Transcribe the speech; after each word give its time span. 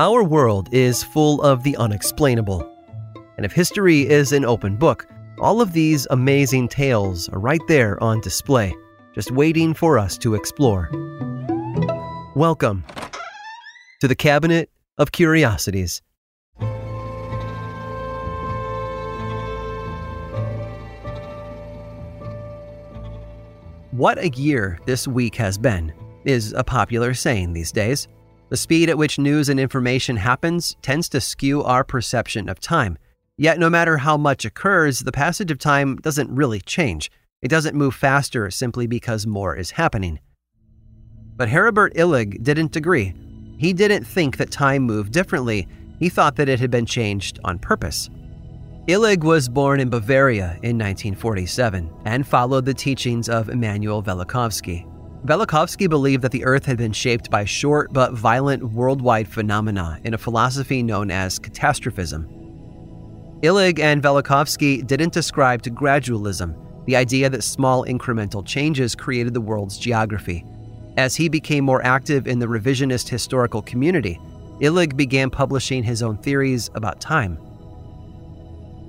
Our 0.00 0.24
world 0.24 0.70
is 0.72 1.02
full 1.02 1.42
of 1.42 1.62
the 1.62 1.76
unexplainable. 1.76 2.66
And 3.36 3.44
if 3.44 3.52
history 3.52 4.08
is 4.08 4.32
an 4.32 4.46
open 4.46 4.76
book, 4.76 5.06
all 5.38 5.60
of 5.60 5.74
these 5.74 6.06
amazing 6.08 6.68
tales 6.68 7.28
are 7.28 7.38
right 7.38 7.60
there 7.68 8.02
on 8.02 8.22
display, 8.22 8.74
just 9.14 9.30
waiting 9.30 9.74
for 9.74 9.98
us 9.98 10.16
to 10.16 10.34
explore. 10.34 10.88
Welcome 12.34 12.82
to 14.00 14.08
the 14.08 14.14
Cabinet 14.14 14.70
of 14.96 15.12
Curiosities. 15.12 16.00
What 23.90 24.16
a 24.16 24.30
year 24.30 24.78
this 24.86 25.06
week 25.06 25.34
has 25.34 25.58
been 25.58 25.92
is 26.24 26.54
a 26.54 26.64
popular 26.64 27.12
saying 27.12 27.52
these 27.52 27.70
days. 27.70 28.08
The 28.50 28.56
speed 28.56 28.90
at 28.90 28.98
which 28.98 29.18
news 29.18 29.48
and 29.48 29.60
information 29.60 30.16
happens 30.16 30.76
tends 30.82 31.08
to 31.10 31.20
skew 31.20 31.62
our 31.62 31.84
perception 31.84 32.48
of 32.48 32.58
time. 32.58 32.98
Yet, 33.38 33.60
no 33.60 33.70
matter 33.70 33.98
how 33.98 34.16
much 34.16 34.44
occurs, 34.44 35.00
the 35.00 35.12
passage 35.12 35.52
of 35.52 35.58
time 35.58 35.96
doesn't 35.96 36.34
really 36.34 36.60
change. 36.60 37.12
It 37.42 37.48
doesn't 37.48 37.76
move 37.76 37.94
faster 37.94 38.50
simply 38.50 38.88
because 38.88 39.24
more 39.24 39.54
is 39.54 39.70
happening. 39.70 40.18
But 41.36 41.48
Heribert 41.48 41.94
Illig 41.94 42.42
didn't 42.42 42.74
agree. 42.74 43.14
He 43.56 43.72
didn't 43.72 44.04
think 44.04 44.36
that 44.36 44.50
time 44.50 44.82
moved 44.82 45.12
differently, 45.12 45.68
he 46.00 46.08
thought 46.08 46.34
that 46.36 46.48
it 46.48 46.58
had 46.58 46.72
been 46.72 46.86
changed 46.86 47.38
on 47.44 47.58
purpose. 47.58 48.10
Illig 48.88 49.22
was 49.22 49.48
born 49.48 49.78
in 49.78 49.90
Bavaria 49.90 50.58
in 50.62 50.76
1947 50.76 51.88
and 52.04 52.26
followed 52.26 52.64
the 52.64 52.74
teachings 52.74 53.28
of 53.28 53.48
Immanuel 53.48 54.02
Velikovsky. 54.02 54.86
Velikovsky 55.24 55.88
believed 55.88 56.22
that 56.22 56.32
the 56.32 56.44
Earth 56.44 56.64
had 56.64 56.78
been 56.78 56.92
shaped 56.92 57.30
by 57.30 57.44
short 57.44 57.92
but 57.92 58.14
violent 58.14 58.62
worldwide 58.62 59.28
phenomena 59.28 60.00
in 60.04 60.14
a 60.14 60.18
philosophy 60.18 60.82
known 60.82 61.10
as 61.10 61.38
catastrophism. 61.38 62.26
Illig 63.42 63.78
and 63.78 64.02
Velikovsky 64.02 64.86
didn't 64.86 65.16
ascribe 65.16 65.62
to 65.62 65.70
gradualism, 65.70 66.54
the 66.86 66.96
idea 66.96 67.28
that 67.28 67.44
small 67.44 67.84
incremental 67.84 68.44
changes 68.44 68.94
created 68.94 69.34
the 69.34 69.40
world's 69.40 69.78
geography. 69.78 70.44
As 70.96 71.14
he 71.14 71.28
became 71.28 71.64
more 71.64 71.84
active 71.84 72.26
in 72.26 72.38
the 72.38 72.46
revisionist 72.46 73.08
historical 73.08 73.62
community, 73.62 74.18
Illig 74.60 74.96
began 74.96 75.30
publishing 75.30 75.82
his 75.82 76.02
own 76.02 76.16
theories 76.18 76.70
about 76.74 77.00
time. 77.00 77.38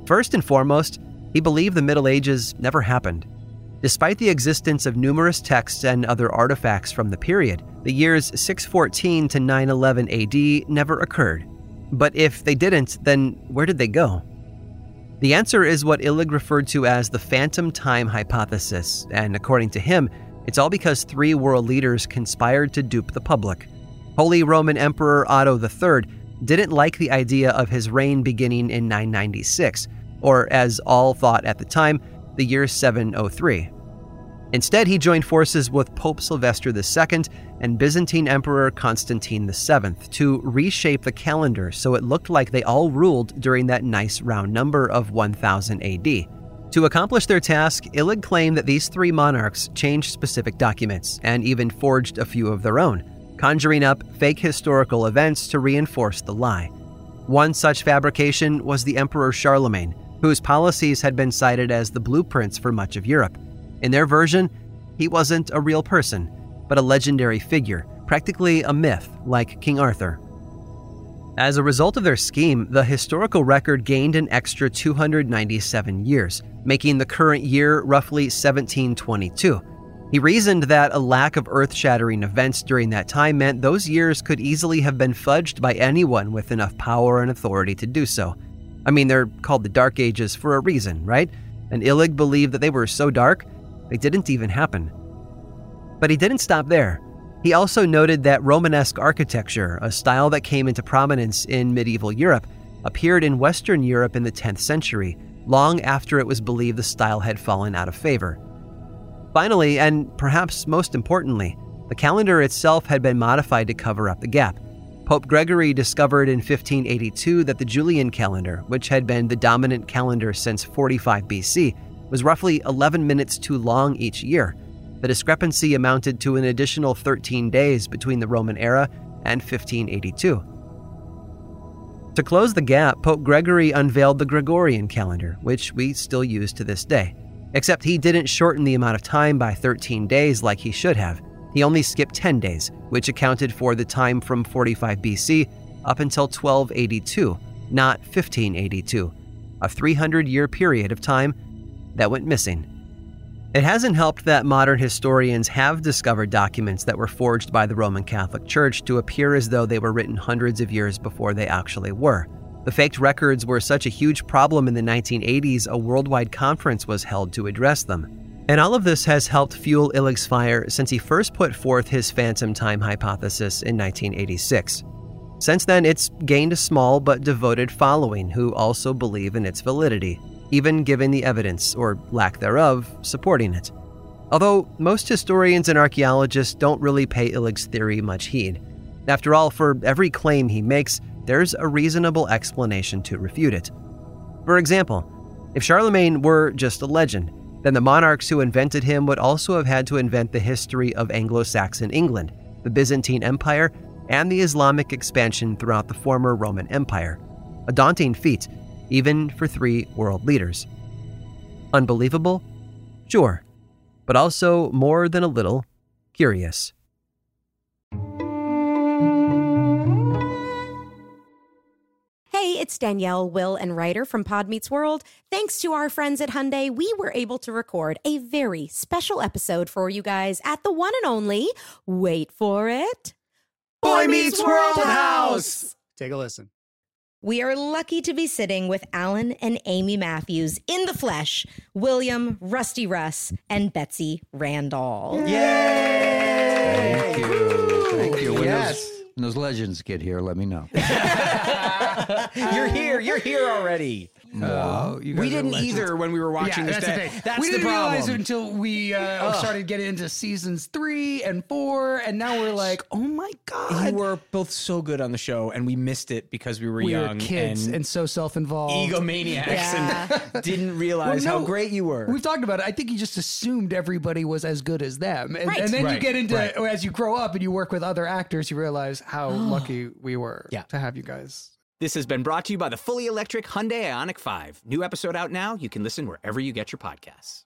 First 0.06 0.34
and 0.34 0.44
foremost, 0.44 1.00
he 1.34 1.40
believed 1.40 1.76
the 1.76 1.82
Middle 1.82 2.08
Ages 2.08 2.56
never 2.58 2.82
happened. 2.82 3.26
Despite 3.82 4.20
the 4.20 4.30
existence 4.30 4.86
of 4.86 4.96
numerous 4.96 5.42
texts 5.42 5.84
and 5.84 6.06
other 6.06 6.32
artifacts 6.32 6.92
from 6.92 7.10
the 7.10 7.18
period, 7.18 7.64
the 7.84 7.92
years 7.92 8.28
614 8.40 9.28
to 9.30 9.40
911 9.40 10.08
AD 10.10 10.70
never 10.70 11.00
occurred. 11.00 11.48
But 11.92 12.16
if 12.16 12.44
they 12.44 12.54
didn't, 12.54 13.04
then 13.04 13.32
where 13.48 13.66
did 13.66 13.80
they 13.80 13.88
go? 13.88 14.22
The 15.20 15.34
answer 15.34 15.64
is 15.64 15.84
what 15.84 16.02
Illig 16.02 16.32
referred 16.32 16.68
to 16.68 16.86
as 16.86 17.10
the 17.10 17.20
phantom 17.20 17.72
time 17.72 18.08
hypothesis, 18.08 19.08
and 19.12 19.36
according 19.36 19.72
to 19.72 19.80
him, 19.80 20.10
it's 20.48 20.58
all 20.58 20.70
because 20.70 21.04
three 21.04 21.34
world 21.34 21.68
leaders 21.68 22.06
conspired 22.06 22.74
to 22.74 22.84
dupe 22.84 23.12
the 23.12 23.22
public. 23.22 23.68
Holy 24.16 24.44
Roman 24.44 24.78
Emperor 24.78 25.26
Otto 25.30 25.60
III 25.60 26.04
didn't 26.46 26.72
like 26.72 26.98
the 26.98 27.12
idea 27.12 27.52
of 27.52 27.70
his 27.70 27.90
reign 27.90 28.22
beginning 28.24 28.70
in 28.70 28.88
996, 28.88 29.88
or 30.22 30.52
as 30.52 30.80
all 30.82 31.14
thought 31.14 31.46
at 31.46 31.58
the 31.58 31.66
time, 31.66 32.02
the 32.36 32.46
year 32.46 32.68
703. 32.68 33.70
Instead, 34.54 34.86
he 34.86 34.98
joined 34.98 35.24
forces 35.24 35.72
with 35.72 35.96
Pope 35.96 36.20
Sylvester 36.20 36.70
II 36.70 37.24
and 37.62 37.78
Byzantine 37.78 38.28
Emperor 38.28 38.70
Constantine 38.72 39.50
VII 39.50 39.94
to 40.10 40.42
reshape 40.44 41.04
the 41.04 41.12
calendar 41.12 41.72
so 41.72 41.96
it 41.96 42.04
looked 42.04 42.30
like 42.30 42.52
they 42.52 42.64
all 42.64 42.92
ruled 42.92 43.40
during 43.40 43.68
that 43.68 43.84
nice 43.84 44.22
round 44.22 44.52
number 44.52 44.90
of 44.90 45.12
1000 45.12 45.82
AD. 45.82 46.28
To 46.72 46.86
accomplish 46.86 47.26
their 47.26 47.40
task, 47.40 47.86
Illig 47.94 48.24
claimed 48.24 48.58
that 48.58 48.66
these 48.66 48.88
three 48.88 49.12
monarchs 49.12 49.70
changed 49.76 50.12
specific 50.12 50.58
documents 50.58 51.20
and 51.24 51.44
even 51.44 51.70
forged 51.70 52.18
a 52.18 52.26
few 52.26 52.48
of 52.48 52.62
their 52.62 52.80
own, 52.80 53.04
conjuring 53.38 53.84
up 53.84 54.04
fake 54.18 54.40
historical 54.40 55.06
events 55.06 55.48
to 55.50 55.60
reinforce 55.60 56.22
the 56.22 56.34
lie. 56.34 56.68
One 57.28 57.54
such 57.54 57.84
fabrication 57.84 58.64
was 58.64 58.84
the 58.84 58.98
Emperor 58.98 59.32
Charlemagne, 59.32 59.96
whose 60.22 60.40
policies 60.40 61.02
had 61.02 61.16
been 61.16 61.32
cited 61.32 61.72
as 61.72 61.92
the 61.92 62.00
blueprints 62.00 62.58
for 62.58 62.72
much 62.72 62.96
of 62.96 63.06
Europe. 63.06 63.38
In 63.82 63.92
their 63.92 64.06
version, 64.06 64.50
he 64.98 65.08
wasn't 65.08 65.52
a 65.54 65.60
real 65.60 65.84
person, 65.84 66.30
but 66.68 66.78
a 66.78 66.82
legendary 66.82 67.40
figure, 67.40 67.86
practically 68.08 68.64
a 68.64 68.74
myth 68.74 69.10
like 69.26 69.62
King 69.62 69.80
Arthur. 69.80 70.20
As 71.38 71.58
a 71.58 71.64
result 71.64 71.98
of 71.98 72.04
their 72.04 72.18
scheme, 72.18 72.68
the 72.70 72.84
historical 72.84 73.44
record 73.44 73.86
gained 73.86 74.16
an 74.16 74.30
extra 74.32 74.70
297 74.70 76.06
years, 76.06 76.44
making 76.66 76.98
the 76.98 77.06
current 77.06 77.44
year 77.44 77.82
roughly 77.82 78.24
1722. 78.24 79.62
He 80.12 80.20
reasoned 80.20 80.64
that 80.64 80.94
a 80.94 81.00
lack 81.00 81.38
of 81.38 81.48
earth 81.50 81.74
shattering 81.74 82.24
events 82.24 82.62
during 82.62 82.90
that 82.90 83.08
time 83.08 83.38
meant 83.38 83.62
those 83.62 83.88
years 83.88 84.22
could 84.22 84.42
easily 84.42 84.82
have 84.82 84.98
been 84.98 85.14
fudged 85.14 85.62
by 85.62 85.74
anyone 85.74 86.34
with 86.34 86.52
enough 86.52 86.78
power 86.78 87.22
and 87.22 87.32
authority 87.32 87.76
to 87.76 87.88
do 87.88 88.06
so. 88.06 88.36
I 88.86 88.92
mean, 88.92 89.08
they're 89.08 89.28
called 89.42 89.64
the 89.64 89.70
Dark 89.70 90.02
Ages 90.02 90.36
for 90.36 90.56
a 90.56 90.60
reason, 90.60 91.06
right? 91.06 91.30
And 91.72 91.82
Illig 91.82 92.18
believed 92.18 92.52
that 92.52 92.60
they 92.60 92.70
were 92.70 92.88
so 92.88 93.10
dark, 93.10 93.46
they 93.92 93.98
didn't 93.98 94.30
even 94.30 94.50
happen. 94.50 94.90
But 96.00 96.10
he 96.10 96.18
didn't 96.18 96.38
stop 96.38 96.68
there. 96.68 97.02
He 97.44 97.54
also 97.54 97.86
noted 97.86 98.24
that 98.24 98.42
Romanesque 98.42 98.98
architecture, 98.98 99.78
a 99.82 99.92
style 99.92 100.30
that 100.30 100.42
came 100.42 100.70
into 100.70 100.82
prominence 100.82 101.44
in 101.46 101.74
medieval 101.74 102.12
Europe, 102.12 102.48
appeared 102.86 103.24
in 103.24 103.38
Western 103.38 103.84
Europe 103.84 104.16
in 104.16 104.24
the 104.24 104.32
10th 104.32 104.60
century, 104.60 105.18
long 105.46 105.82
after 105.82 106.20
it 106.20 106.26
was 106.26 106.40
believed 106.40 106.78
the 106.78 106.84
style 106.84 107.20
had 107.20 107.40
fallen 107.40 107.76
out 107.76 107.90
of 107.90 107.96
favor. 107.96 108.40
Finally, 109.34 109.78
and 109.78 110.16
perhaps 110.18 110.68
most 110.68 110.96
importantly, 110.96 111.58
the 111.90 111.96
calendar 111.96 112.42
itself 112.42 112.86
had 112.86 113.02
been 113.02 113.20
modified 113.20 113.68
to 113.68 113.74
cover 113.74 114.08
up 114.08 114.22
the 114.22 114.28
gap. 114.28 114.58
Pope 115.06 115.28
Gregory 115.28 115.74
discovered 115.74 116.30
in 116.30 116.38
1582 116.38 117.44
that 117.44 117.58
the 117.58 117.66
Julian 117.66 118.10
calendar, 118.10 118.64
which 118.68 118.88
had 118.88 119.06
been 119.06 119.28
the 119.28 119.36
dominant 119.36 119.88
calendar 119.88 120.32
since 120.32 120.64
45 120.64 121.26
BC, 121.26 121.76
was 122.12 122.24
roughly 122.24 122.62
11 122.66 123.08
minutes 123.08 123.40
too 123.40 123.58
long 123.58 123.96
each 123.96 124.22
year. 124.22 124.56
The 125.00 125.08
discrepancy 125.08 125.74
amounted 125.74 126.20
to 126.20 126.36
an 126.36 126.44
additional 126.44 126.94
13 126.94 127.50
days 127.50 127.88
between 127.88 128.20
the 128.20 128.28
Roman 128.28 128.58
era 128.58 128.88
and 129.26 129.42
1582. 129.42 130.44
To 132.16 132.24
close 132.24 132.54
the 132.54 132.62
gap, 132.62 133.02
Pope 133.02 133.24
Gregory 133.24 133.72
unveiled 133.72 134.20
the 134.20 134.26
Gregorian 134.26 134.88
calendar, 134.88 135.38
which 135.42 135.74
we 135.74 135.94
still 135.94 136.24
use 136.24 136.52
to 136.54 136.64
this 136.66 136.84
day. 136.84 137.16
Except 137.54 137.84
he 137.84 137.98
didn't 137.98 138.28
shorten 138.28 138.64
the 138.64 138.76
amount 138.76 138.96
of 138.96 139.02
time 139.02 139.38
by 139.38 139.54
13 139.54 140.08
days 140.08 140.44
like 140.44 140.60
he 140.60 140.72
should 140.72 140.98
have. 140.98 141.22
He 141.54 141.64
only 141.64 141.82
skipped 141.82 142.14
10 142.14 142.40
days, 142.40 142.72
which 142.90 143.10
accounted 143.10 143.54
for 143.54 143.76
the 143.76 143.86
time 143.86 144.20
from 144.22 144.44
45 144.44 145.00
BC 145.00 145.50
up 145.86 146.00
until 146.00 146.26
1282, 146.26 147.38
not 147.72 148.00
1582, 148.00 149.14
a 149.62 149.70
300 149.70 150.28
year 150.28 150.48
period 150.48 150.92
of 150.92 151.02
time 151.02 151.34
that 151.96 152.12
went 152.12 152.26
missing. 152.26 152.68
It 153.54 153.64
hasn't 153.64 153.98
helped 153.98 154.24
that 154.26 154.46
modern 154.46 154.80
historians 154.80 155.50
have 155.50 155.82
discovered 155.82 156.30
documents 156.30 156.86
that 156.86 156.98
were 156.98 157.08
forged 157.08 157.52
by 157.52 157.66
the 157.66 157.76
Roman 157.76 158.04
Catholic 158.04 158.46
Church 158.46 158.84
to 158.86 158.98
appear 158.98 159.36
as 159.36 159.50
though 159.50 159.66
they 159.66 159.80
were 159.80 159.92
written 159.92 160.16
hundreds 160.16 160.62
of 160.62 160.72
years 160.72 160.98
before 160.98 161.34
they 161.34 161.48
actually 161.48 161.92
were. 161.92 162.28
The 162.64 162.72
faked 162.72 162.98
records 162.98 163.46
were 163.46 163.60
such 163.60 163.86
a 163.86 163.90
huge 163.90 164.26
problem 164.26 164.70
in 164.70 164.74
the 164.74 164.82
1980s, 164.82 165.68
a 165.68 165.78
worldwide 165.78 166.32
conference 166.32 166.88
was 166.88 167.04
held 167.04 167.34
to 167.34 167.48
address 167.48 167.84
them. 167.84 168.46
And 168.48 168.62
all 168.62 168.74
of 168.74 168.84
this 168.84 169.04
has 169.06 169.28
helped 169.28 169.54
fuel 169.54 169.92
Illig's 169.96 170.26
fire 170.26 170.70
since 170.70 170.90
he 170.90 170.98
first 170.98 171.34
put 171.34 171.54
forth 171.56 171.88
his 171.88 172.10
phantom 172.10 172.54
time 172.54 172.80
hypothesis 172.80 173.64
in 173.64 173.78
1986. 173.78 174.84
Since 175.40 175.66
then, 175.66 175.86
it's 175.86 176.10
gained 176.24 176.54
a 176.54 176.58
small 176.58 177.00
but 177.00 177.22
devoted 177.22 177.72
following 177.72 178.30
who 178.30 178.54
also 178.54 178.94
believe 178.94 179.36
in 179.36 179.46
its 179.46 179.62
validity, 179.62 180.20
even 180.52 180.84
given 180.84 181.12
the 181.12 181.24
evidence, 181.24 181.74
or 181.76 181.98
lack 182.12 182.40
thereof, 182.40 182.90
supporting 183.02 183.54
it. 183.54 183.72
Although 184.32 184.68
most 184.78 185.10
historians 185.10 185.68
and 185.68 185.78
archaeologists 185.78 186.54
don't 186.54 186.82
really 186.82 187.06
pay 187.06 187.28
Illig's 187.28 187.66
theory 187.66 188.02
much 188.02 188.28
heed. 188.28 188.62
After 189.08 189.34
all, 189.34 189.50
for 189.50 189.78
every 189.84 190.10
claim 190.10 190.48
he 190.48 190.62
makes, 190.62 191.02
there's 191.26 191.54
a 191.54 191.68
reasonable 191.68 192.28
explanation 192.30 193.02
to 193.04 193.18
refute 193.18 193.54
it. 193.54 193.72
For 194.46 194.58
example, 194.58 195.06
if 195.54 195.64
Charlemagne 195.64 196.22
were 196.22 196.52
just 196.52 196.82
a 196.82 196.86
legend, 196.86 197.32
then 197.64 197.74
the 197.74 197.82
monarchs 197.82 198.30
who 198.30 198.40
invented 198.40 198.84
him 198.84 199.06
would 199.06 199.20
also 199.20 199.56
have 199.58 199.68
had 199.68 199.86
to 199.88 199.98
invent 199.98 200.32
the 200.32 200.40
history 200.40 200.96
of 200.96 201.12
Anglo 201.12 201.44
Saxon 201.44 201.92
England, 201.92 202.32
the 202.64 202.70
Byzantine 202.70 203.24
Empire, 203.24 203.72
and 204.10 204.32
the 204.32 204.42
Islamic 204.42 204.94
expansion 204.94 205.56
throughout 205.56 205.88
the 205.88 205.94
former 205.94 206.36
Roman 206.36 206.68
Empire. 206.68 207.20
A 207.68 207.72
daunting 207.72 208.14
feat, 208.14 208.48
even 208.92 209.30
for 209.32 209.48
three 209.48 209.88
world 209.96 210.24
leaders. 210.24 210.68
Unbelievable? 211.74 212.44
Sure, 213.08 213.44
but 214.06 214.16
also 214.16 214.72
more 214.72 215.10
than 215.10 215.24
a 215.24 215.28
little 215.28 215.66
curious. 216.14 216.74
Hey, 222.32 222.58
it's 222.58 222.78
Danielle, 222.78 223.30
Will, 223.30 223.56
and 223.56 223.78
Rider 223.78 224.04
from 224.04 224.24
Pod 224.24 224.50
Meets 224.50 224.72
World. 224.72 225.04
Thanks 225.30 225.60
to 225.60 225.74
our 225.74 225.90
friends 225.90 226.20
at 226.22 226.30
Hyundai, 226.30 226.74
we 226.74 226.94
were 226.98 227.12
able 227.14 227.38
to 227.40 227.52
record 227.52 228.00
a 228.04 228.18
very 228.18 228.68
special 228.68 229.22
episode 229.22 229.70
for 229.70 229.90
you 229.90 230.02
guys 230.02 230.42
at 230.44 230.64
the 230.64 230.74
one 230.74 230.92
and 231.04 231.12
only, 231.12 231.48
wait 231.86 232.32
for 232.32 232.68
it, 232.68 233.14
Boy 233.82 234.08
Meets 234.08 234.44
World 234.44 234.78
House. 234.78 235.76
Take 235.98 236.12
a 236.12 236.18
listen. 236.18 236.50
We 237.24 237.44
are 237.44 237.56
lucky 237.56 238.02
to 238.02 238.14
be 238.16 238.26
sitting 238.26 238.68
with 238.68 238.84
Alan 238.94 239.34
and 239.34 239.60
Amy 239.66 239.96
Matthews 239.96 240.60
in 240.66 240.86
the 240.88 240.94
flesh, 240.96 241.46
William, 241.76 242.38
Rusty 242.42 242.88
Russ, 242.88 243.32
and 243.48 243.72
Betsy 243.72 244.24
Randle. 244.34 245.24
Yay! 245.28 247.14
Thank 247.14 247.18
you. 247.20 247.92
Thank 247.92 248.22
you. 248.22 248.34
When, 248.34 248.44
Yes. 248.46 248.84
those, 248.90 249.02
when 249.16 249.22
those 249.24 249.36
legends 249.38 249.84
get 249.84 250.02
here, 250.02 250.20
let 250.20 250.36
me 250.36 250.48
know. 250.48 250.68
you're 252.36 252.68
here. 252.68 253.00
You're 253.00 253.20
here 253.20 253.48
already. 253.48 254.10
No, 254.34 254.98
you 255.04 255.18
we 255.18 255.30
didn't 255.30 255.56
either 255.56 255.98
when 255.98 256.14
we 256.14 256.20
were 256.22 256.32
watching 256.32 256.66
yeah, 256.66 256.80
this. 256.80 256.86
that's 256.86 256.86
the 256.86 256.92
That- 257.04 257.12
thing. 257.12 257.22
That's 257.26 257.40
we 257.42 257.48
the 257.48 257.58
didn't 257.58 257.68
problem. 257.68 257.92
realize 257.92 258.08
it 258.10 258.16
until 258.16 258.50
we 258.50 258.94
uh, 258.94 259.34
started 259.34 259.68
getting 259.68 259.88
into 259.88 260.08
seasons 260.08 260.68
three 260.68 261.22
and 261.24 261.44
four, 261.46 261.98
and 261.98 262.18
now 262.18 262.40
we're 262.40 262.54
like, 262.54 262.82
oh 262.92 262.98
my 263.22 263.32
god, 263.46 263.92
you 263.92 263.96
were 263.98 264.20
both 264.32 264.50
so 264.52 264.82
good 264.82 265.00
on 265.02 265.12
the 265.12 265.18
show, 265.18 265.52
and 265.52 265.66
we 265.66 265.76
missed 265.76 266.12
it 266.12 266.32
because 266.32 266.60
we 266.60 266.68
were 266.68 266.84
we 266.84 266.92
young 266.92 267.18
were 267.18 267.24
kids 267.24 267.66
and, 267.68 267.76
and, 267.76 267.86
so 267.86 268.06
self-involved. 268.06 268.92
egomaniacs 268.92 269.46
Yeah. 269.48 270.20
and 270.34 270.44
didn't 270.44 270.70
Well, 270.70 270.76
realize 270.78 271.24
how 271.24 271.40
great 271.44 271.72
you 271.72 271.86
were. 271.86 272.06
We've 272.10 272.22
talked 272.22 272.44
about 272.44 272.60
it. 272.60 272.66
I 272.66 272.72
think 272.72 272.90
you 272.90 272.98
just 272.98 273.18
assumed 273.18 273.74
everybody 273.74 274.26
was 274.26 274.44
as 274.44 274.62
good 274.62 274.82
as 274.82 274.98
them, 275.00 275.36
and, 275.36 275.48
Right. 275.48 275.60
and 275.62 275.72
then 275.74 275.94
you 275.94 276.00
get 276.00 276.16
into 276.16 276.36
right. 276.36 276.56
as 276.58 276.84
you 276.84 276.92
grow 276.92 277.16
up 277.16 277.34
and 277.36 277.42
you 277.44 277.52
work 277.52 277.72
with 277.72 277.84
other 277.84 278.06
actors, 278.08 278.50
you 278.52 278.58
realize 278.58 279.00
how 279.02 279.30
lucky 279.56 279.90
we 280.02 280.18
were 280.18 280.48
Yeah. 280.52 280.64
to 280.64 280.80
have 280.80 280.98
you 280.98 281.04
guys. 281.04 281.50
This 281.80 281.94
has 281.96 282.06
been 282.06 282.22
brought 282.24 282.46
to 282.46 282.54
you 282.54 282.58
by 282.60 282.70
the 282.70 282.78
fully 282.78 283.08
electric 283.08 283.46
Hyundai 283.48 283.84
Ioniq 283.86 284.20
5. 284.20 284.62
New 284.66 284.84
episode 284.84 285.16
out 285.16 285.32
now. 285.32 285.56
You 285.56 285.68
can 285.70 285.84
listen 285.84 286.08
wherever 286.08 286.40
you 286.40 286.52
get 286.54 286.72
your 286.72 286.78
podcasts. 286.78 287.46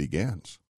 begins. 0.00 0.58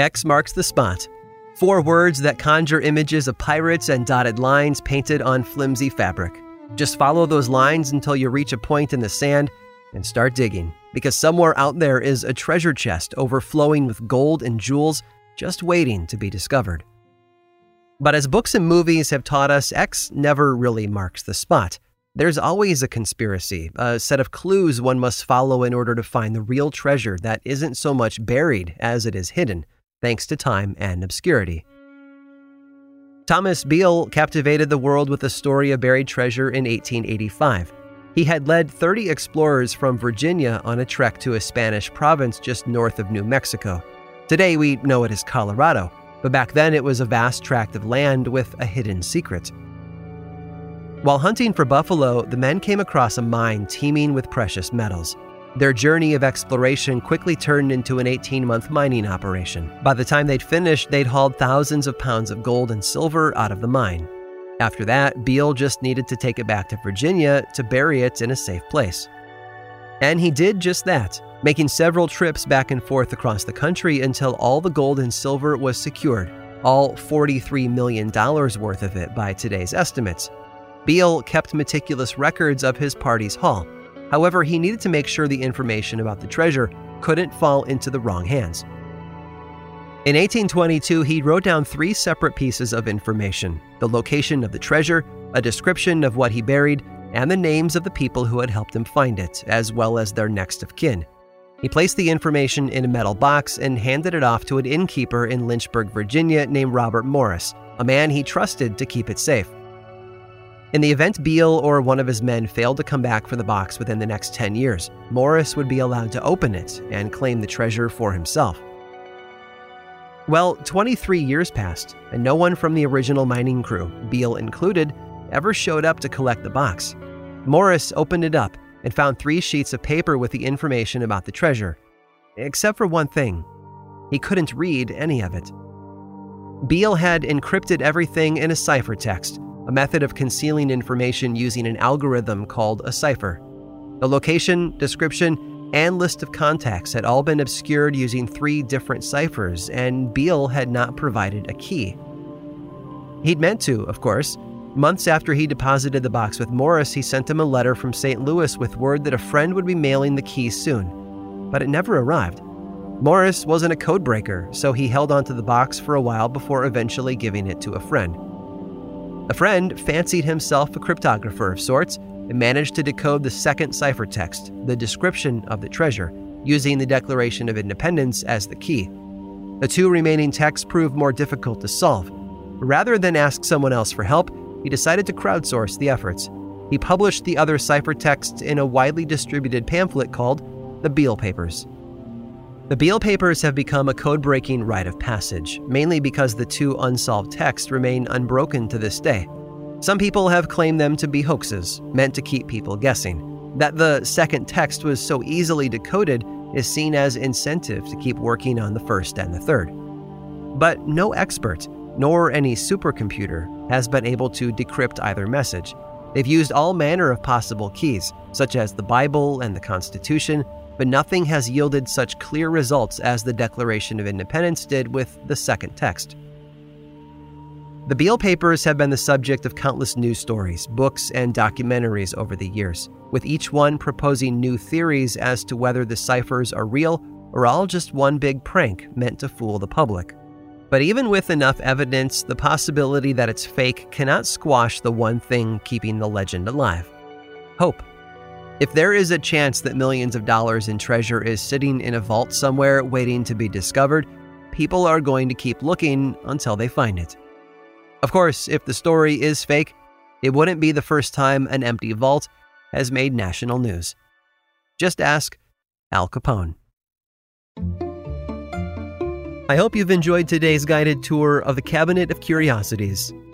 X 0.00 0.24
marks 0.24 0.52
the 0.52 0.62
spot. 0.62 1.06
Four 1.54 1.82
words 1.82 2.20
that 2.20 2.38
conjure 2.38 2.80
images 2.80 3.28
of 3.28 3.36
pirates 3.38 3.90
and 3.90 4.06
dotted 4.06 4.38
lines 4.38 4.80
painted 4.80 5.20
on 5.20 5.44
flimsy 5.44 5.90
fabric. 5.90 6.40
Just 6.74 6.98
follow 6.98 7.26
those 7.26 7.48
lines 7.48 7.92
until 7.92 8.16
you 8.16 8.30
reach 8.30 8.52
a 8.52 8.58
point 8.58 8.92
in 8.92 9.00
the 9.00 9.08
sand 9.08 9.50
and 9.92 10.04
start 10.04 10.34
digging, 10.34 10.72
because 10.94 11.16
somewhere 11.16 11.58
out 11.58 11.78
there 11.78 12.00
is 12.00 12.24
a 12.24 12.32
treasure 12.32 12.72
chest 12.72 13.12
overflowing 13.16 13.86
with 13.86 14.06
gold 14.08 14.42
and 14.42 14.58
jewels 14.58 15.02
just 15.36 15.62
waiting 15.62 16.06
to 16.06 16.16
be 16.16 16.30
discovered. 16.30 16.84
But 18.00 18.14
as 18.14 18.26
books 18.26 18.54
and 18.54 18.66
movies 18.66 19.10
have 19.10 19.24
taught 19.24 19.50
us, 19.50 19.72
X 19.72 20.10
never 20.12 20.56
really 20.56 20.86
marks 20.86 21.22
the 21.22 21.34
spot. 21.34 21.78
There's 22.14 22.38
always 22.38 22.82
a 22.82 22.88
conspiracy, 22.88 23.70
a 23.76 24.00
set 24.00 24.20
of 24.20 24.30
clues 24.30 24.80
one 24.80 24.98
must 24.98 25.26
follow 25.26 25.62
in 25.62 25.74
order 25.74 25.94
to 25.94 26.02
find 26.02 26.34
the 26.34 26.42
real 26.42 26.70
treasure 26.70 27.18
that 27.22 27.42
isn't 27.44 27.76
so 27.76 27.92
much 27.92 28.24
buried 28.24 28.74
as 28.80 29.04
it 29.06 29.14
is 29.14 29.30
hidden, 29.30 29.66
thanks 30.00 30.26
to 30.26 30.36
time 30.36 30.74
and 30.78 31.04
obscurity. 31.04 31.64
Thomas 33.26 33.62
Beale 33.62 34.06
captivated 34.06 34.70
the 34.70 34.78
world 34.78 35.08
with 35.08 35.20
the 35.20 35.30
story 35.30 35.70
of 35.70 35.80
buried 35.80 36.08
treasure 36.08 36.50
in 36.50 36.64
1885. 36.64 37.72
He 38.14 38.24
had 38.24 38.48
led 38.48 38.68
30 38.68 39.08
explorers 39.08 39.72
from 39.72 39.96
Virginia 39.96 40.60
on 40.64 40.80
a 40.80 40.84
trek 40.84 41.18
to 41.18 41.34
a 41.34 41.40
Spanish 41.40 41.92
province 41.94 42.40
just 42.40 42.66
north 42.66 42.98
of 42.98 43.10
New 43.10 43.22
Mexico. 43.22 43.82
Today 44.26 44.56
we 44.56 44.76
know 44.76 45.04
it 45.04 45.12
as 45.12 45.22
Colorado, 45.22 45.92
but 46.22 46.32
back 46.32 46.52
then 46.52 46.74
it 46.74 46.82
was 46.82 47.00
a 47.00 47.04
vast 47.04 47.44
tract 47.44 47.76
of 47.76 47.86
land 47.86 48.26
with 48.26 48.54
a 48.58 48.66
hidden 48.66 49.00
secret. 49.00 49.52
While 51.02 51.18
hunting 51.18 51.52
for 51.52 51.64
buffalo, 51.64 52.22
the 52.22 52.36
men 52.36 52.60
came 52.60 52.80
across 52.80 53.16
a 53.16 53.22
mine 53.22 53.66
teeming 53.66 54.12
with 54.12 54.28
precious 54.28 54.72
metals. 54.72 55.16
Their 55.56 55.72
journey 55.72 56.14
of 56.14 56.22
exploration 56.22 57.00
quickly 57.00 57.34
turned 57.34 57.72
into 57.72 57.98
an 57.98 58.06
18 58.06 58.46
month 58.46 58.70
mining 58.70 59.06
operation. 59.06 59.70
By 59.82 59.94
the 59.94 60.04
time 60.04 60.26
they'd 60.26 60.42
finished, 60.42 60.90
they'd 60.90 61.06
hauled 61.06 61.36
thousands 61.36 61.88
of 61.88 61.98
pounds 61.98 62.30
of 62.30 62.42
gold 62.42 62.70
and 62.70 62.84
silver 62.84 63.36
out 63.36 63.50
of 63.50 63.60
the 63.60 63.66
mine. 63.66 64.08
After 64.60 64.84
that, 64.84 65.24
Beale 65.24 65.52
just 65.52 65.82
needed 65.82 66.06
to 66.08 66.16
take 66.16 66.38
it 66.38 66.46
back 66.46 66.68
to 66.68 66.78
Virginia 66.84 67.44
to 67.54 67.64
bury 67.64 68.02
it 68.02 68.22
in 68.22 68.30
a 68.30 68.36
safe 68.36 68.62
place. 68.70 69.08
And 70.00 70.20
he 70.20 70.30
did 70.30 70.60
just 70.60 70.84
that, 70.84 71.20
making 71.42 71.68
several 71.68 72.06
trips 72.06 72.46
back 72.46 72.70
and 72.70 72.82
forth 72.82 73.12
across 73.12 73.42
the 73.42 73.52
country 73.52 74.02
until 74.02 74.34
all 74.34 74.60
the 74.60 74.70
gold 74.70 75.00
and 75.00 75.12
silver 75.12 75.56
was 75.56 75.80
secured, 75.80 76.30
all 76.62 76.94
$43 76.94 77.68
million 77.68 78.10
worth 78.10 78.82
of 78.82 78.96
it 78.96 79.14
by 79.14 79.32
today's 79.32 79.74
estimates. 79.74 80.30
Beale 80.84 81.22
kept 81.22 81.54
meticulous 81.54 82.18
records 82.18 82.62
of 82.62 82.76
his 82.76 82.94
party's 82.94 83.34
haul. 83.34 83.66
However, 84.10 84.42
he 84.42 84.58
needed 84.58 84.80
to 84.80 84.88
make 84.88 85.06
sure 85.06 85.28
the 85.28 85.42
information 85.42 86.00
about 86.00 86.20
the 86.20 86.26
treasure 86.26 86.70
couldn't 87.00 87.34
fall 87.34 87.62
into 87.64 87.90
the 87.90 88.00
wrong 88.00 88.24
hands. 88.24 88.64
In 90.06 90.16
1822, 90.16 91.02
he 91.02 91.22
wrote 91.22 91.44
down 91.44 91.64
three 91.64 91.92
separate 91.92 92.34
pieces 92.34 92.72
of 92.72 92.88
information 92.88 93.60
the 93.80 93.88
location 93.88 94.42
of 94.44 94.52
the 94.52 94.58
treasure, 94.58 95.04
a 95.34 95.42
description 95.42 96.04
of 96.04 96.16
what 96.16 96.32
he 96.32 96.42
buried, 96.42 96.82
and 97.12 97.30
the 97.30 97.36
names 97.36 97.76
of 97.76 97.84
the 97.84 97.90
people 97.90 98.24
who 98.24 98.40
had 98.40 98.50
helped 98.50 98.74
him 98.74 98.84
find 98.84 99.18
it, 99.18 99.44
as 99.46 99.72
well 99.72 99.98
as 99.98 100.12
their 100.12 100.28
next 100.28 100.62
of 100.62 100.76
kin. 100.76 101.04
He 101.60 101.68
placed 101.68 101.96
the 101.96 102.08
information 102.08 102.70
in 102.70 102.86
a 102.86 102.88
metal 102.88 103.14
box 103.14 103.58
and 103.58 103.78
handed 103.78 104.14
it 104.14 104.22
off 104.22 104.46
to 104.46 104.58
an 104.58 104.64
innkeeper 104.64 105.26
in 105.26 105.46
Lynchburg, 105.46 105.90
Virginia 105.90 106.46
named 106.46 106.72
Robert 106.72 107.04
Morris, 107.04 107.54
a 107.78 107.84
man 107.84 108.08
he 108.08 108.22
trusted 108.22 108.78
to 108.78 108.86
keep 108.86 109.10
it 109.10 109.18
safe. 109.18 109.48
In 110.72 110.80
the 110.80 110.92
event 110.92 111.24
Beale 111.24 111.58
or 111.64 111.80
one 111.80 111.98
of 111.98 112.06
his 112.06 112.22
men 112.22 112.46
failed 112.46 112.76
to 112.76 112.84
come 112.84 113.02
back 113.02 113.26
for 113.26 113.34
the 113.34 113.42
box 113.42 113.80
within 113.80 113.98
the 113.98 114.06
next 114.06 114.32
10 114.34 114.54
years, 114.54 114.88
Morris 115.10 115.56
would 115.56 115.68
be 115.68 115.80
allowed 115.80 116.12
to 116.12 116.22
open 116.22 116.54
it 116.54 116.80
and 116.92 117.12
claim 117.12 117.40
the 117.40 117.46
treasure 117.46 117.88
for 117.88 118.12
himself. 118.12 118.60
Well, 120.28 120.54
23 120.54 121.18
years 121.18 121.50
passed, 121.50 121.96
and 122.12 122.22
no 122.22 122.36
one 122.36 122.54
from 122.54 122.74
the 122.74 122.86
original 122.86 123.26
mining 123.26 123.64
crew, 123.64 123.88
Beale 124.10 124.36
included, 124.36 124.94
ever 125.32 125.52
showed 125.52 125.84
up 125.84 125.98
to 126.00 126.08
collect 126.08 126.44
the 126.44 126.50
box. 126.50 126.94
Morris 127.46 127.92
opened 127.96 128.24
it 128.24 128.36
up 128.36 128.56
and 128.84 128.94
found 128.94 129.18
three 129.18 129.40
sheets 129.40 129.72
of 129.72 129.82
paper 129.82 130.18
with 130.18 130.30
the 130.30 130.44
information 130.44 131.02
about 131.02 131.24
the 131.24 131.32
treasure. 131.32 131.78
Except 132.36 132.78
for 132.78 132.86
one 132.86 133.08
thing 133.08 133.44
he 134.12 134.20
couldn't 134.20 134.52
read 134.52 134.92
any 134.92 135.20
of 135.20 135.34
it. 135.34 135.50
Beale 136.68 136.94
had 136.94 137.22
encrypted 137.22 137.80
everything 137.80 138.36
in 138.36 138.52
a 138.52 138.54
ciphertext, 138.54 139.38
a 139.66 139.72
method 139.72 140.02
of 140.02 140.14
concealing 140.14 140.70
information 140.70 141.36
using 141.36 141.66
an 141.66 141.76
algorithm 141.76 142.46
called 142.46 142.82
a 142.84 142.92
cipher. 142.92 143.40
The 144.00 144.08
location, 144.08 144.76
description, 144.78 145.70
and 145.72 145.98
list 145.98 146.22
of 146.22 146.32
contacts 146.32 146.92
had 146.92 147.04
all 147.04 147.22
been 147.22 147.40
obscured 147.40 147.94
using 147.94 148.26
three 148.26 148.62
different 148.62 149.04
ciphers, 149.04 149.70
and 149.70 150.12
Beale 150.12 150.48
had 150.48 150.70
not 150.70 150.96
provided 150.96 151.48
a 151.48 151.54
key. 151.54 151.96
He'd 153.22 153.38
meant 153.38 153.60
to, 153.62 153.84
of 153.84 154.00
course, 154.00 154.36
Months 154.76 155.08
after 155.08 155.34
he 155.34 155.48
deposited 155.48 156.04
the 156.04 156.10
box 156.10 156.38
with 156.38 156.50
Morris, 156.50 156.92
he 156.92 157.02
sent 157.02 157.28
him 157.28 157.40
a 157.40 157.44
letter 157.44 157.74
from 157.74 157.92
St. 157.92 158.24
Louis 158.24 158.56
with 158.56 158.76
word 158.76 159.02
that 159.02 159.12
a 159.12 159.18
friend 159.18 159.52
would 159.54 159.66
be 159.66 159.74
mailing 159.74 160.14
the 160.14 160.22
key 160.22 160.48
soon. 160.48 161.50
But 161.50 161.60
it 161.60 161.68
never 161.68 161.98
arrived. 161.98 162.40
Morris 163.00 163.44
wasn't 163.44 163.72
a 163.72 163.76
codebreaker, 163.76 164.54
so 164.54 164.72
he 164.72 164.86
held 164.86 165.10
onto 165.10 165.34
the 165.34 165.42
box 165.42 165.80
for 165.80 165.96
a 165.96 166.00
while 166.00 166.28
before 166.28 166.66
eventually 166.66 167.16
giving 167.16 167.48
it 167.48 167.60
to 167.62 167.72
a 167.72 167.80
friend. 167.80 168.16
A 169.30 169.34
friend 169.34 169.78
fancied 169.82 170.24
himself 170.24 170.74
a 170.74 170.80
cryptographer 170.80 171.52
of 171.52 171.60
sorts 171.60 171.98
and 171.98 172.36
managed 172.36 172.74
to 172.74 172.82
decode 172.82 173.22
the 173.22 173.30
second 173.30 173.70
ciphertext, 173.70 174.66
the 174.66 174.74
description 174.74 175.44
of 175.46 175.60
the 175.60 175.68
treasure, 175.68 176.12
using 176.44 176.78
the 176.78 176.86
Declaration 176.86 177.48
of 177.48 177.56
Independence 177.56 178.24
as 178.24 178.48
the 178.48 178.56
key. 178.56 178.90
The 179.60 179.68
two 179.70 179.88
remaining 179.88 180.32
texts 180.32 180.64
proved 180.68 180.96
more 180.96 181.12
difficult 181.12 181.60
to 181.60 181.68
solve. 181.68 182.10
Rather 182.10 182.98
than 182.98 183.14
ask 183.14 183.44
someone 183.44 183.72
else 183.72 183.92
for 183.92 184.02
help, 184.02 184.32
he 184.64 184.68
decided 184.68 185.06
to 185.06 185.12
crowdsource 185.12 185.78
the 185.78 185.90
efforts. 185.90 186.28
He 186.68 186.76
published 186.76 187.24
the 187.24 187.38
other 187.38 187.56
ciphertexts 187.56 188.42
in 188.42 188.58
a 188.58 188.66
widely 188.66 189.04
distributed 189.04 189.64
pamphlet 189.64 190.12
called 190.12 190.82
The 190.82 190.90
Beale 190.90 191.16
Papers. 191.16 191.68
The 192.70 192.76
Beale 192.76 193.00
Papers 193.00 193.42
have 193.42 193.56
become 193.56 193.88
a 193.88 193.94
code 193.94 194.22
breaking 194.22 194.62
rite 194.62 194.86
of 194.86 194.96
passage, 194.96 195.58
mainly 195.66 195.98
because 195.98 196.36
the 196.36 196.46
two 196.46 196.76
unsolved 196.78 197.32
texts 197.32 197.72
remain 197.72 198.06
unbroken 198.10 198.68
to 198.68 198.78
this 198.78 199.00
day. 199.00 199.28
Some 199.80 199.98
people 199.98 200.28
have 200.28 200.46
claimed 200.46 200.80
them 200.80 200.94
to 200.98 201.08
be 201.08 201.20
hoaxes, 201.20 201.80
meant 201.92 202.14
to 202.14 202.22
keep 202.22 202.46
people 202.46 202.76
guessing. 202.76 203.58
That 203.58 203.76
the 203.76 204.04
second 204.04 204.46
text 204.46 204.84
was 204.84 205.04
so 205.04 205.20
easily 205.24 205.68
decoded 205.68 206.24
is 206.54 206.72
seen 206.72 206.94
as 206.94 207.16
incentive 207.16 207.88
to 207.88 207.96
keep 207.96 208.16
working 208.18 208.60
on 208.60 208.72
the 208.72 208.86
first 208.86 209.18
and 209.18 209.34
the 209.34 209.40
third. 209.40 209.72
But 210.60 210.78
no 210.86 211.12
expert, 211.12 211.66
nor 211.98 212.30
any 212.30 212.54
supercomputer, 212.54 213.68
has 213.68 213.88
been 213.88 214.06
able 214.06 214.30
to 214.30 214.52
decrypt 214.52 215.00
either 215.02 215.26
message. 215.26 215.74
They've 216.14 216.24
used 216.24 216.52
all 216.52 216.72
manner 216.72 217.10
of 217.10 217.20
possible 217.20 217.70
keys, 217.70 218.12
such 218.30 218.54
as 218.54 218.74
the 218.74 218.84
Bible 218.84 219.40
and 219.40 219.56
the 219.56 219.60
Constitution, 219.60 220.44
but 220.80 220.88
nothing 220.88 221.26
has 221.26 221.50
yielded 221.50 221.86
such 221.86 222.18
clear 222.20 222.48
results 222.48 223.00
as 223.00 223.22
the 223.22 223.34
Declaration 223.34 224.00
of 224.00 224.06
Independence 224.06 224.64
did 224.64 224.94
with 224.94 225.18
the 225.26 225.36
second 225.36 225.76
text. 225.76 226.16
The 227.88 227.94
Beale 227.94 228.16
Papers 228.16 228.64
have 228.64 228.78
been 228.78 228.88
the 228.88 228.96
subject 228.96 229.44
of 229.44 229.54
countless 229.54 229.98
news 229.98 230.18
stories, 230.18 230.66
books, 230.66 231.10
and 231.10 231.34
documentaries 231.34 232.16
over 232.16 232.34
the 232.34 232.48
years, 232.48 232.88
with 233.10 233.26
each 233.26 233.52
one 233.52 233.76
proposing 233.76 234.40
new 234.40 234.56
theories 234.56 235.18
as 235.18 235.44
to 235.44 235.54
whether 235.54 235.84
the 235.84 235.96
ciphers 235.96 236.50
are 236.50 236.64
real 236.64 237.04
or 237.34 237.44
all 237.44 237.66
just 237.66 237.92
one 237.92 238.16
big 238.16 238.42
prank 238.42 238.88
meant 238.96 239.18
to 239.18 239.28
fool 239.28 239.58
the 239.58 239.68
public. 239.68 240.14
But 240.70 240.80
even 240.80 241.10
with 241.10 241.28
enough 241.28 241.60
evidence, 241.60 242.22
the 242.22 242.34
possibility 242.34 243.12
that 243.12 243.28
it's 243.28 243.44
fake 243.44 243.90
cannot 243.90 244.26
squash 244.26 244.80
the 244.80 244.92
one 244.92 245.20
thing 245.20 245.60
keeping 245.62 245.98
the 245.98 246.08
legend 246.08 246.48
alive 246.48 246.90
hope. 247.58 247.82
If 248.60 248.74
there 248.74 248.92
is 248.92 249.10
a 249.10 249.18
chance 249.18 249.62
that 249.62 249.74
millions 249.74 250.14
of 250.14 250.26
dollars 250.26 250.68
in 250.68 250.76
treasure 250.76 251.22
is 251.22 251.40
sitting 251.40 251.80
in 251.80 251.94
a 251.94 252.00
vault 252.00 252.30
somewhere 252.30 252.84
waiting 252.84 253.24
to 253.24 253.34
be 253.34 253.48
discovered, 253.48 254.06
people 254.52 254.86
are 254.86 255.00
going 255.00 255.30
to 255.30 255.34
keep 255.34 255.62
looking 255.62 256.14
until 256.26 256.56
they 256.56 256.68
find 256.68 256.98
it. 256.98 257.16
Of 258.02 258.12
course, 258.12 258.48
if 258.48 258.66
the 258.66 258.74
story 258.74 259.22
is 259.22 259.42
fake, 259.46 259.72
it 260.22 260.34
wouldn't 260.34 260.60
be 260.60 260.72
the 260.72 260.82
first 260.82 261.14
time 261.14 261.46
an 261.46 261.64
empty 261.64 261.94
vault 261.94 262.28
has 262.72 262.92
made 262.92 263.14
national 263.14 263.60
news. 263.60 263.96
Just 264.78 265.00
ask 265.00 265.38
Al 265.90 266.06
Capone. 266.10 266.54
I 269.48 269.56
hope 269.56 269.74
you've 269.74 269.90
enjoyed 269.90 270.28
today's 270.28 270.66
guided 270.66 271.02
tour 271.02 271.38
of 271.38 271.56
the 271.56 271.62
Cabinet 271.62 272.10
of 272.10 272.20
Curiosities. 272.20 273.10